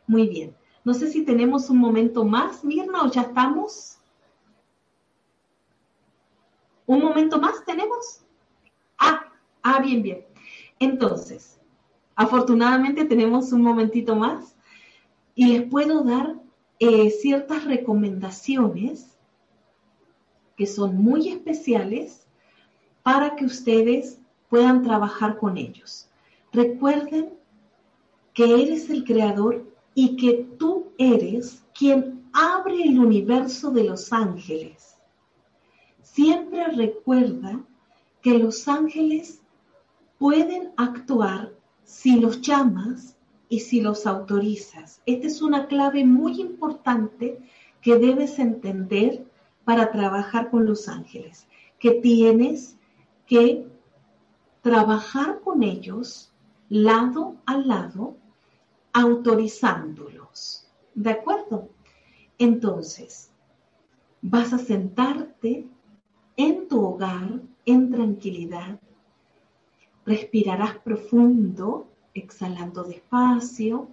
[0.05, 0.53] Muy bien.
[0.83, 3.99] No sé si tenemos un momento más, Mirna, o ya estamos.
[6.85, 8.25] ¿Un momento más tenemos?
[8.97, 9.31] Ah,
[9.63, 10.25] ah, bien, bien.
[10.77, 11.57] Entonces,
[12.17, 14.57] afortunadamente tenemos un momentito más
[15.35, 16.35] y les puedo dar
[16.79, 19.17] eh, ciertas recomendaciones
[20.57, 22.27] que son muy especiales
[23.03, 24.18] para que ustedes
[24.49, 26.09] puedan trabajar con ellos.
[26.51, 27.33] Recuerden
[28.33, 34.97] que eres el creador y que tú eres quien abre el universo de los ángeles.
[36.01, 37.59] Siempre recuerda
[38.21, 39.41] que los ángeles
[40.17, 43.15] pueden actuar si los llamas
[43.47, 45.01] y si los autorizas.
[45.05, 47.39] Esta es una clave muy importante
[47.81, 49.25] que debes entender
[49.63, 51.47] para trabajar con los ángeles,
[51.79, 52.77] que tienes
[53.25, 53.65] que
[54.61, 56.31] trabajar con ellos
[56.69, 58.17] lado a lado,
[58.93, 60.67] autorizándolos.
[60.93, 61.69] ¿De acuerdo?
[62.37, 63.31] Entonces,
[64.21, 65.67] vas a sentarte
[66.37, 68.79] en tu hogar en tranquilidad,
[70.05, 73.89] respirarás profundo, exhalando despacio.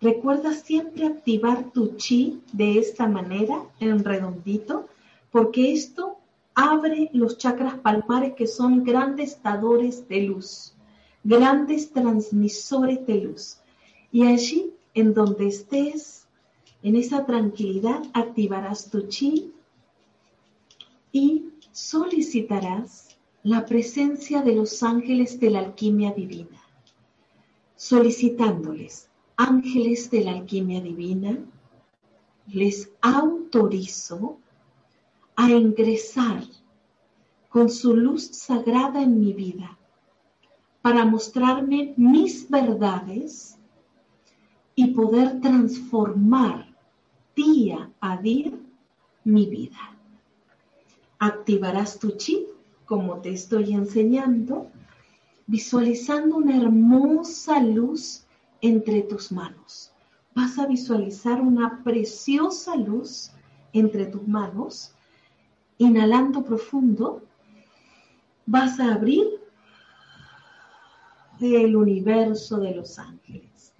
[0.00, 4.88] Recuerda siempre activar tu chi de esta manera, en redondito,
[5.30, 6.19] porque esto
[6.60, 10.74] abre los chakras palmares que son grandes dadores de luz,
[11.24, 13.56] grandes transmisores de luz.
[14.12, 16.26] Y allí, en donde estés,
[16.82, 19.52] en esa tranquilidad, activarás tu chi
[21.12, 26.60] y solicitarás la presencia de los ángeles de la alquimia divina,
[27.74, 31.38] solicitándoles, ángeles de la alquimia divina,
[32.48, 34.36] les autorizo
[35.42, 36.44] a ingresar
[37.48, 39.78] con su luz sagrada en mi vida
[40.82, 43.56] para mostrarme mis verdades
[44.74, 46.66] y poder transformar
[47.34, 48.52] día a día
[49.24, 49.96] mi vida.
[51.18, 52.48] Activarás tu chip,
[52.84, 54.70] como te estoy enseñando,
[55.46, 58.26] visualizando una hermosa luz
[58.60, 59.90] entre tus manos.
[60.34, 63.32] Vas a visualizar una preciosa luz
[63.72, 64.94] entre tus manos.
[65.80, 67.22] Inhalando profundo,
[68.44, 69.26] vas a abrir
[71.40, 73.72] el universo de los ángeles.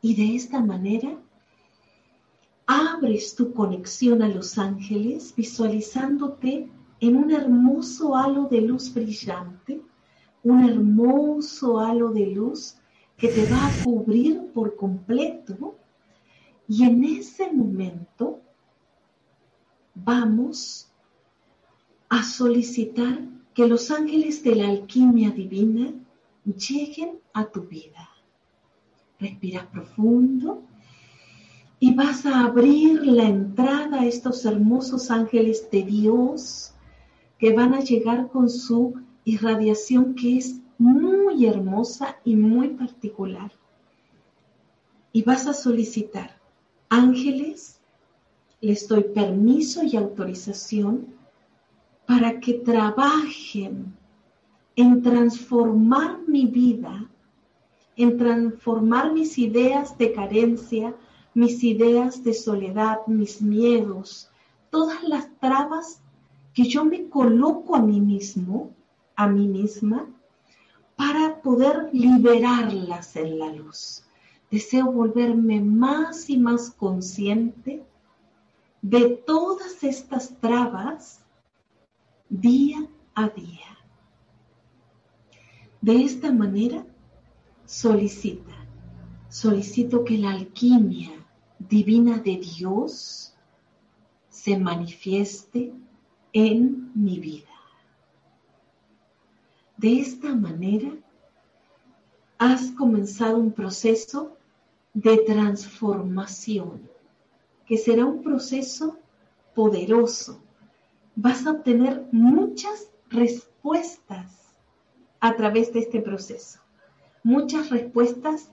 [0.00, 1.14] Y de esta manera
[2.66, 9.82] abres tu conexión a los ángeles visualizándote en un hermoso halo de luz brillante,
[10.42, 12.78] un hermoso halo de luz
[13.18, 15.76] que te va a cubrir por completo.
[16.66, 18.40] Y en ese momento
[19.94, 20.88] vamos
[22.12, 23.20] a solicitar
[23.54, 25.94] que los ángeles de la alquimia divina
[26.44, 28.06] lleguen a tu vida.
[29.18, 30.62] Respiras profundo
[31.80, 36.74] y vas a abrir la entrada a estos hermosos ángeles de Dios
[37.38, 38.92] que van a llegar con su
[39.24, 43.52] irradiación que es muy hermosa y muy particular.
[45.14, 46.38] Y vas a solicitar,
[46.90, 47.80] ángeles,
[48.60, 51.21] les doy permiso y autorización
[52.12, 53.96] para que trabajen
[54.76, 57.08] en transformar mi vida,
[57.96, 60.94] en transformar mis ideas de carencia,
[61.32, 64.28] mis ideas de soledad, mis miedos,
[64.68, 66.02] todas las trabas
[66.52, 68.68] que yo me coloco a mí mismo,
[69.16, 70.06] a mí misma,
[70.96, 74.04] para poder liberarlas en la luz.
[74.50, 77.82] Deseo volverme más y más consciente
[78.82, 81.21] de todas estas trabas
[82.32, 83.78] día a día.
[85.82, 86.86] De esta manera,
[87.66, 88.54] solicita,
[89.28, 91.10] solicito que la alquimia
[91.58, 93.34] divina de Dios
[94.30, 95.74] se manifieste
[96.32, 97.50] en mi vida.
[99.76, 100.90] De esta manera,
[102.38, 104.38] has comenzado un proceso
[104.94, 106.88] de transformación,
[107.66, 108.96] que será un proceso
[109.54, 110.40] poderoso.
[111.14, 114.54] Vas a obtener muchas respuestas
[115.20, 116.60] a través de este proceso.
[117.22, 118.50] Muchas respuestas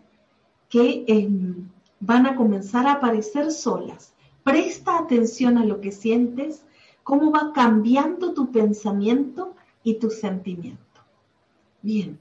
[0.70, 1.68] que em,
[2.00, 4.14] van a comenzar a aparecer solas.
[4.44, 6.64] Presta atención a lo que sientes,
[7.04, 10.84] cómo va cambiando tu pensamiento y tu sentimiento.
[11.82, 12.20] Bien,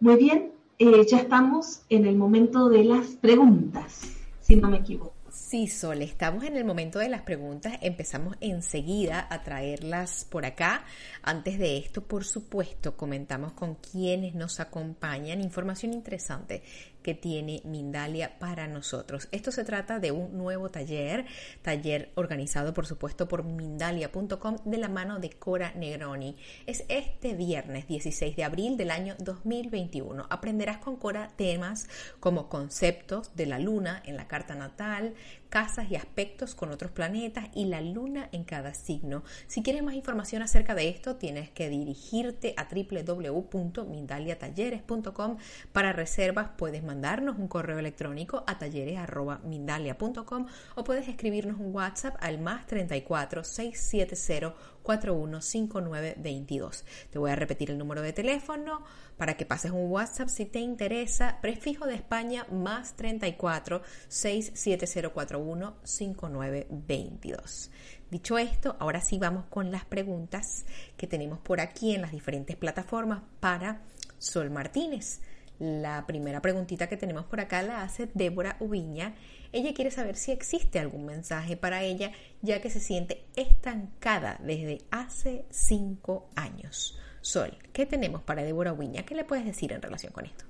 [0.00, 4.02] muy bien, eh, ya estamos en el momento de las preguntas,
[4.40, 5.17] si no me equivoco.
[5.38, 7.78] Sí, Sol, estamos en el momento de las preguntas.
[7.80, 10.84] Empezamos enseguida a traerlas por acá.
[11.22, 15.40] Antes de esto, por supuesto, comentamos con quienes nos acompañan.
[15.40, 16.62] Información interesante
[17.02, 19.28] que tiene Mindalia para nosotros.
[19.32, 21.26] Esto se trata de un nuevo taller,
[21.62, 26.36] taller organizado por supuesto por mindalia.com de la mano de Cora Negroni.
[26.66, 30.26] Es este viernes 16 de abril del año 2021.
[30.30, 31.88] Aprenderás con Cora temas
[32.20, 35.14] como conceptos de la luna en la carta natal,
[35.48, 39.22] casas y aspectos con otros planetas y la luna en cada signo.
[39.46, 45.36] Si quieres más información acerca de esto, tienes que dirigirte a www.mindaliatalleres.com
[45.72, 46.50] para reservas.
[46.56, 53.44] Puedes mandarnos un correo electrónico a talleres.mindalia.com o puedes escribirnos un WhatsApp al más 34
[53.44, 54.54] 670
[54.88, 56.84] 415922.
[57.10, 58.82] Te voy a repetir el número de teléfono
[59.18, 61.38] para que pases un WhatsApp si te interesa.
[61.42, 67.70] Prefijo de España más 34 67041 5922.
[68.10, 70.64] Dicho esto, ahora sí vamos con las preguntas
[70.96, 73.82] que tenemos por aquí en las diferentes plataformas para
[74.18, 75.20] Sol Martínez.
[75.58, 79.14] La primera preguntita que tenemos por acá la hace Débora Ubiña.
[79.52, 84.82] Ella quiere saber si existe algún mensaje para ella, ya que se siente estancada desde
[84.90, 86.98] hace cinco años.
[87.22, 89.04] Sol, ¿qué tenemos para Débora Ubiña?
[89.04, 90.44] ¿Qué le puedes decir en relación con esto?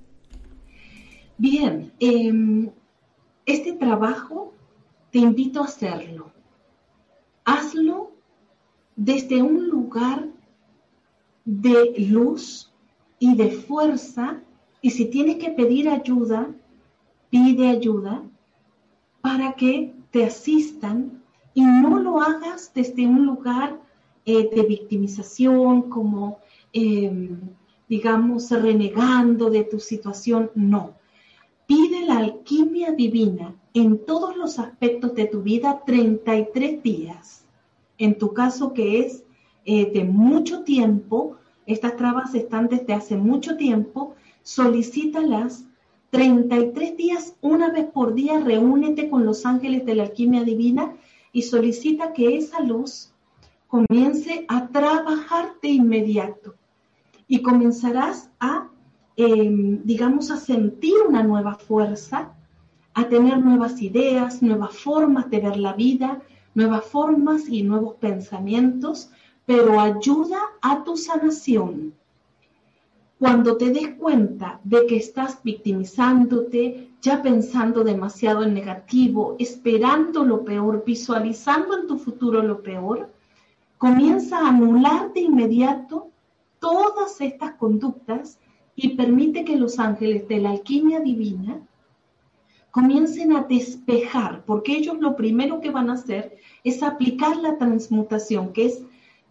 [1.37, 2.69] Bien, em,
[3.45, 4.53] este trabajo
[5.11, 6.31] te invito a hacerlo.
[7.45, 8.11] Hazlo
[8.95, 10.27] desde un lugar
[11.45, 12.71] de luz
[13.17, 14.41] y de fuerza.
[14.81, 16.49] Y si tienes que pedir ayuda,
[17.29, 18.23] pide ayuda
[19.21, 21.21] para que te asistan
[21.53, 23.79] y no lo hagas desde un lugar
[24.25, 26.39] eh, de victimización, como,
[26.73, 27.39] em,
[27.87, 30.51] digamos, renegando de tu situación.
[30.55, 30.93] No.
[31.67, 37.45] Pide la alquimia divina en todos los aspectos de tu vida 33 días.
[37.97, 39.23] En tu caso que es
[39.65, 45.65] eh, de mucho tiempo, estas trabas están desde hace mucho tiempo, solicítalas
[46.11, 50.95] 33 días, una vez por día, reúnete con los ángeles de la alquimia divina
[51.31, 53.13] y solicita que esa luz
[53.67, 56.55] comience a trabajar de inmediato.
[57.27, 58.69] Y comenzarás a,
[59.15, 62.33] em, digamos, a sentir una nueva fuerza,
[62.95, 66.21] a tener nuevas ideas, nuevas formas de ver la vida,
[66.55, 69.11] nuevas formas y nuevos pensamientos,
[69.45, 71.93] pero ayuda a tu sanación
[73.19, 80.45] cuando te des cuenta de que estás victimizándote, ya pensando demasiado en negativo, esperando lo
[80.45, 83.11] peor, visualizando en tu futuro lo peor,
[83.77, 86.11] comienza a anular de inmediato
[86.59, 88.39] todas estas conductas
[88.73, 91.59] y permite que los ángeles de la alquimia divina
[92.71, 98.53] comiencen a despejar, porque ellos lo primero que van a hacer es aplicar la transmutación,
[98.53, 98.81] que es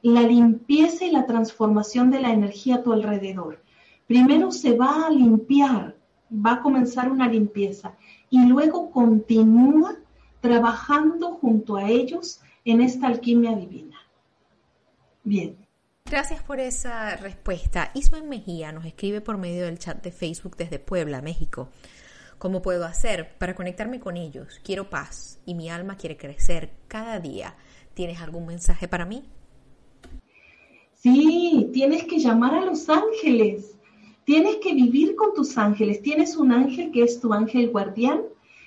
[0.03, 3.66] la limpieza y la transformación de la energía a tu alrededor
[4.09, 5.94] primero se va a limpiar,
[6.32, 7.94] va a comenzar una limpieza
[8.30, 9.96] y luego continúa
[10.40, 13.96] trabajando junto a ellos en esta alquimia divina.
[15.22, 15.56] Bien.
[16.06, 17.90] Gracias por esa respuesta.
[17.94, 21.68] Ismael Mejía nos escribe por medio del chat de Facebook desde Puebla, México.
[22.38, 24.61] ¿Cómo puedo hacer para conectarme con ellos?
[24.64, 27.56] Quiero paz y mi alma quiere crecer cada día.
[27.92, 29.24] ¿Tienes algún mensaje para mí?
[30.94, 33.78] Sí, tienes que llamar a los ángeles.
[34.29, 36.03] Tienes que vivir con tus ángeles.
[36.03, 38.20] Tienes un ángel que es tu ángel guardián,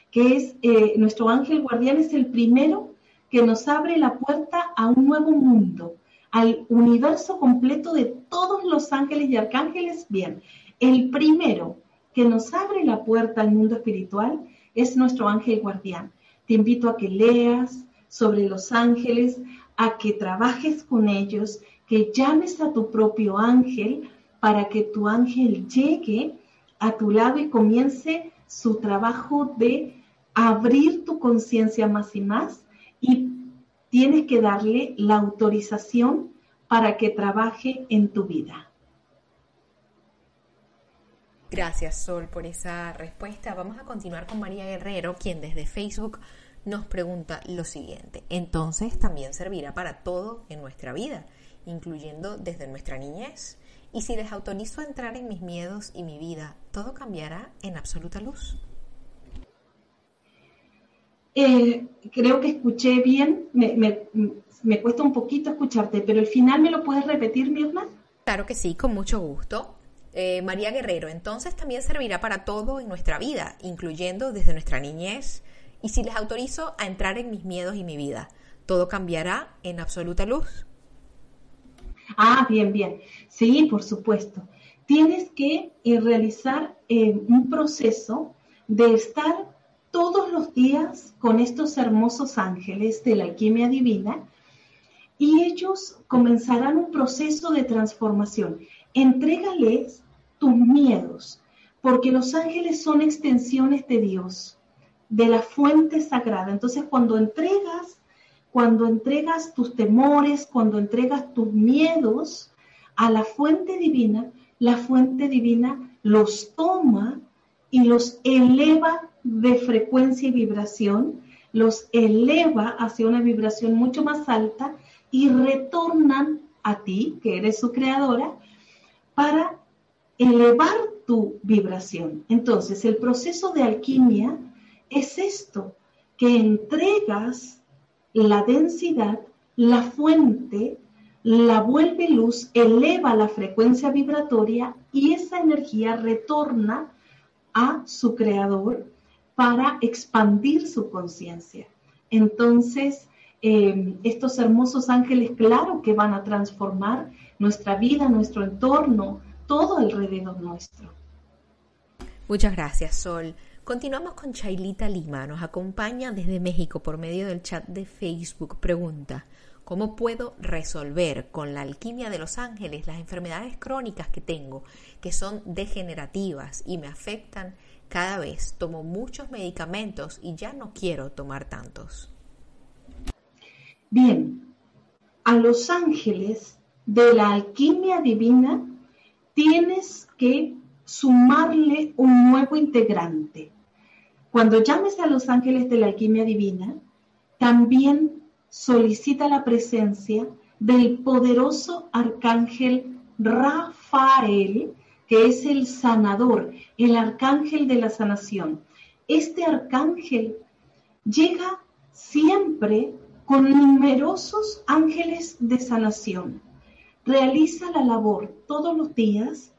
[0.10, 2.96] que es eh, nuestro ángel guardián, es el primero
[3.30, 5.98] que nos abre la puerta a un nuevo mundo,
[6.32, 10.08] al universo completo de todos los ángeles y arcángeles.
[10.10, 10.42] Bien,
[10.80, 11.78] el primero
[12.16, 14.42] que nos abre la puerta al mundo espiritual
[14.74, 16.12] es nuestro ángel guardián.
[16.48, 19.40] Te invito a que leas sobre los ángeles,
[19.78, 24.10] a que trabajes con ellos, que llames a tu propio ángel
[24.42, 26.36] para que tu ángel llegue
[26.80, 32.66] a tu lado y comience su trabajo de abrir tu conciencia más y más
[33.00, 33.30] y
[33.90, 36.34] tienes que darle la autorización
[36.68, 38.68] para que trabaje en tu vida.
[41.52, 43.54] Gracias Sol por esa respuesta.
[43.54, 46.20] Vamos a continuar con María Guerrero, quien desde Facebook
[46.66, 48.24] nos pregunta lo siguiente.
[48.30, 51.26] Entonces también servirá para todo en nuestra vida,
[51.66, 53.60] incluyendo desde nuestra niñez.
[53.94, 57.78] Y si les autorizo a entrar en mis miedos y mi vida, ¿todo cambiará en
[57.78, 58.58] absoluta luz?
[61.36, 66.84] Eh, creo que escuché bien, me, cuesta un poquito escucharte, pero el final me lo
[66.84, 67.86] puedes repetir, Mirna.
[68.26, 69.76] Claro que sí, con mucho gusto.
[70.14, 75.44] Eh, María Guerrero, entonces también servirá para todo en nuestra vida, incluyendo desde nuestra niñez.
[75.82, 78.30] Y si les autorizo a entrar en mis miedos y mi vida,
[78.66, 80.66] ¿todo cambiará en absoluta luz?
[82.18, 83.02] Ah, bien, bien.
[83.28, 84.42] Sí, por supuesto.
[84.86, 88.34] Tienes que eh, realizar eh, un proceso
[88.68, 89.50] de estar
[89.92, 94.24] todos los días con estos hermosos ángeles de la alquimia divina
[95.18, 98.62] y ellos comenzarán un proceso de transformación.
[98.94, 100.04] Entrégales
[100.40, 101.40] tus miedos,
[101.82, 104.58] porque los ángeles son extensiones de Dios,
[105.10, 106.52] de la fuente sagrada.
[106.52, 108.01] Entonces, cuando entregas
[108.52, 112.52] cuando entregas tus temores, cuando entregas tus miedos
[112.96, 117.20] a la fuente divina, la fuente divina los toma
[117.70, 121.22] y los eleva de frecuencia y vibración,
[121.54, 124.76] los eleva hacia una vibración mucho más alta
[125.10, 128.38] y retornan a ti, que eres su creadora,
[129.16, 129.60] para
[130.18, 130.76] elevar
[131.06, 132.26] tu vibración.
[132.30, 134.38] Entonces, el proceso de alquimia
[134.90, 135.76] es esto,
[136.18, 137.61] que entregas
[138.14, 139.20] la densidad,
[139.56, 140.78] la fuente,
[141.24, 146.92] la vuelve luz, eleva la frecuencia vibratoria y esa energía retorna
[147.54, 148.86] a su creador
[149.36, 151.68] para expandir su conciencia.
[152.10, 153.08] Entonces,
[153.42, 160.40] eh, estos hermosos ángeles, claro que van a transformar nuestra vida, nuestro entorno, todo alrededor
[160.42, 160.90] nuestro.
[162.28, 163.36] Muchas gracias, Sol.
[163.64, 165.28] Continuamos con Chailita Lima.
[165.28, 168.60] Nos acompaña desde México por medio del chat de Facebook.
[168.60, 169.26] Pregunta,
[169.64, 174.64] ¿Cómo puedo resolver con la alquimia de los ángeles las enfermedades crónicas que tengo,
[175.00, 177.56] que son degenerativas y me afectan
[177.88, 178.56] cada vez?
[178.58, 182.12] Tomo muchos medicamentos y ya no quiero tomar tantos.
[183.90, 184.54] Bien,
[185.24, 188.68] a los ángeles de la alquimia divina
[189.36, 190.56] tienes que
[190.92, 193.50] sumarle un nuevo integrante.
[194.30, 196.76] Cuando llames a los ángeles de la alquimia divina,
[197.38, 200.28] también solicita la presencia
[200.60, 204.74] del poderoso arcángel Rafael,
[205.08, 208.60] que es el sanador, el arcángel de la sanación.
[209.08, 210.36] Este arcángel
[211.06, 211.62] llega
[211.94, 216.42] siempre con numerosos ángeles de sanación.
[217.06, 219.51] Realiza la labor todos los días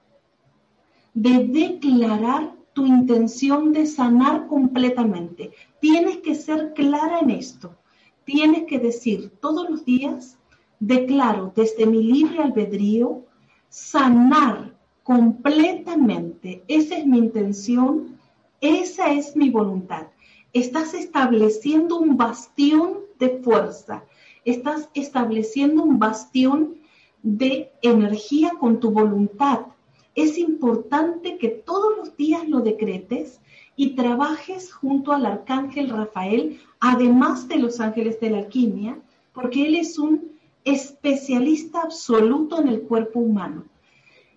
[1.14, 5.50] de declarar tu intención de sanar completamente.
[5.80, 7.76] Tienes que ser clara en esto.
[8.24, 10.38] Tienes que decir todos los días,
[10.80, 13.24] declaro desde mi libre albedrío,
[13.68, 16.62] sanar completamente.
[16.68, 18.18] Esa es mi intención,
[18.60, 20.06] esa es mi voluntad.
[20.52, 24.04] Estás estableciendo un bastión de fuerza,
[24.44, 26.76] estás estableciendo un bastión
[27.22, 29.66] de energía con tu voluntad.
[30.14, 33.40] Es importante que todos los días lo decretes
[33.76, 38.98] y trabajes junto al arcángel Rafael, además de los ángeles de la alquimia,
[39.32, 40.32] porque él es un
[40.64, 43.64] especialista absoluto en el cuerpo humano.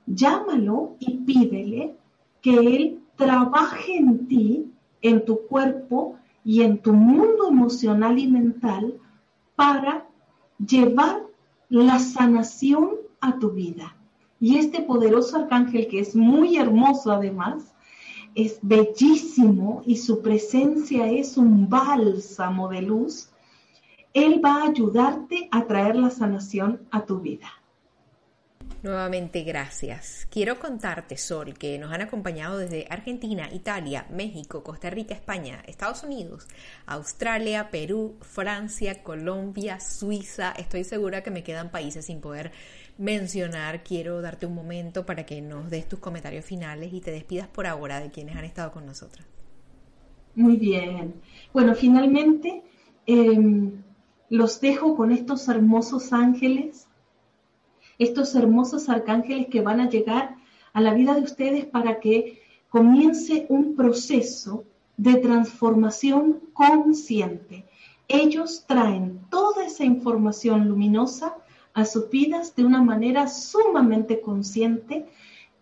[0.05, 1.95] Llámalo y pídele
[2.41, 4.71] que él trabaje en ti,
[5.01, 8.93] en tu cuerpo, y en tu mundo emocional y mental
[9.55, 10.07] para
[10.59, 11.23] llevar
[11.69, 13.97] la sanación a tu vida.
[14.45, 17.73] Y este poderoso arcángel, que es muy hermoso además,
[18.35, 23.29] es bellísimo y su presencia es un bálsamo de luz,
[24.13, 27.47] él va a ayudarte a traer la sanación a tu vida.
[28.85, 30.27] Nuevamente, gracias.
[30.29, 36.03] Quiero contarte, Sol, que nos han acompañado desde Argentina, Italia, México, Costa Rica, España, Estados
[36.03, 36.47] Unidos,
[36.85, 40.51] Australia, Perú, Francia, Colombia, Suiza.
[40.51, 42.51] Estoy segura que me quedan países sin poder
[42.97, 43.83] mencionar.
[43.83, 47.67] Quiero darte un momento para que nos des tus comentarios finales y te despidas por
[47.67, 49.25] ahora de quienes han estado con nosotros.
[50.35, 51.15] Muy bien.
[51.53, 52.63] Bueno, finalmente
[53.05, 53.83] em,
[54.29, 56.87] los dejo con estos hermosos ángeles
[57.97, 60.35] estos hermosos arcángeles que van a llegar
[60.73, 64.65] a la vida de ustedes para que comience un proceso
[64.97, 67.65] de transformación consciente.
[68.07, 71.35] Ellos traen toda esa información luminosa
[71.75, 75.05] a sus vidas de una manera sumamente consciente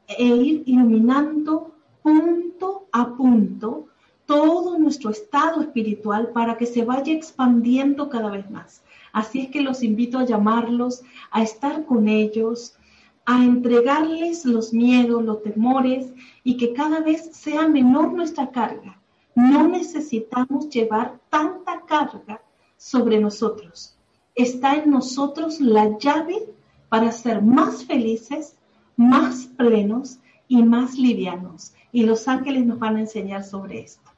[0.08, 3.88] e ir iluminando punto a punto
[4.26, 8.84] todo nuestro estado espiritual para que se vaya expandiendo cada vez más.
[9.12, 11.02] Así es que los invito a llamarlos,
[11.32, 12.78] a estar con ellos,
[13.26, 19.00] a entregarles los miedos, los temores y que cada vez sea menor nuestra carga.
[19.36, 22.40] No necesitamos llevar tanta carga
[22.78, 23.93] sobre nosotros.
[24.36, 26.44] Está en nosotros la llave
[26.90, 28.56] para ser más felices,
[28.96, 31.74] más plenos y más livianos.
[31.92, 34.13] Y los ángeles nos van a enseñar sobre esto.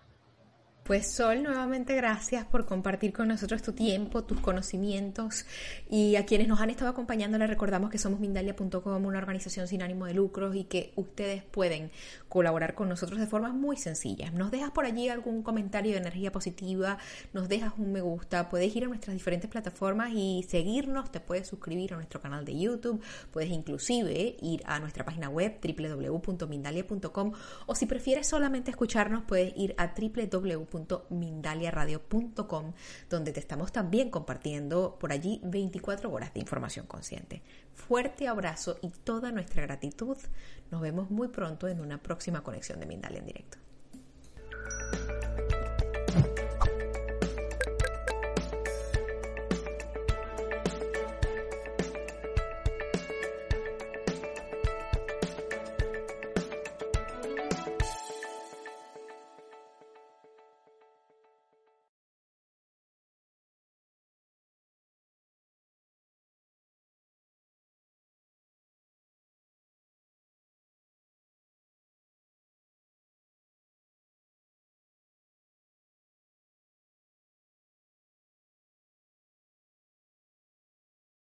[0.86, 5.48] Pues Sol, nuevamente gracias por compartir con nosotros tu tiempo, tus conocimientos
[5.90, 9.82] y a quienes nos han estado acompañando les recordamos que somos Mindalia.com, una organización sin
[9.82, 11.90] ánimo de lucros y que ustedes pueden
[12.30, 14.30] colaborar con nosotros de forma muy sencilla.
[14.30, 17.00] Nos dejas por allí algún comentario de energía positiva,
[17.34, 21.48] nos dejas un me gusta, puedes ir a nuestras diferentes plataformas y seguirnos, te puedes
[21.48, 27.32] suscribir a nuestro canal de YouTube, puedes inclusive ir a nuestra página web www.mindalia.com
[27.66, 32.74] o si prefieres solamente escucharnos puedes ir a www www.mindaliaradio.com,
[33.10, 37.42] donde te estamos también compartiendo por allí 24 horas de información consciente.
[37.74, 40.18] Fuerte abrazo y toda nuestra gratitud.
[40.72, 43.65] Nos vemos muy pronto en una próxima conexión de Mindalia en directo.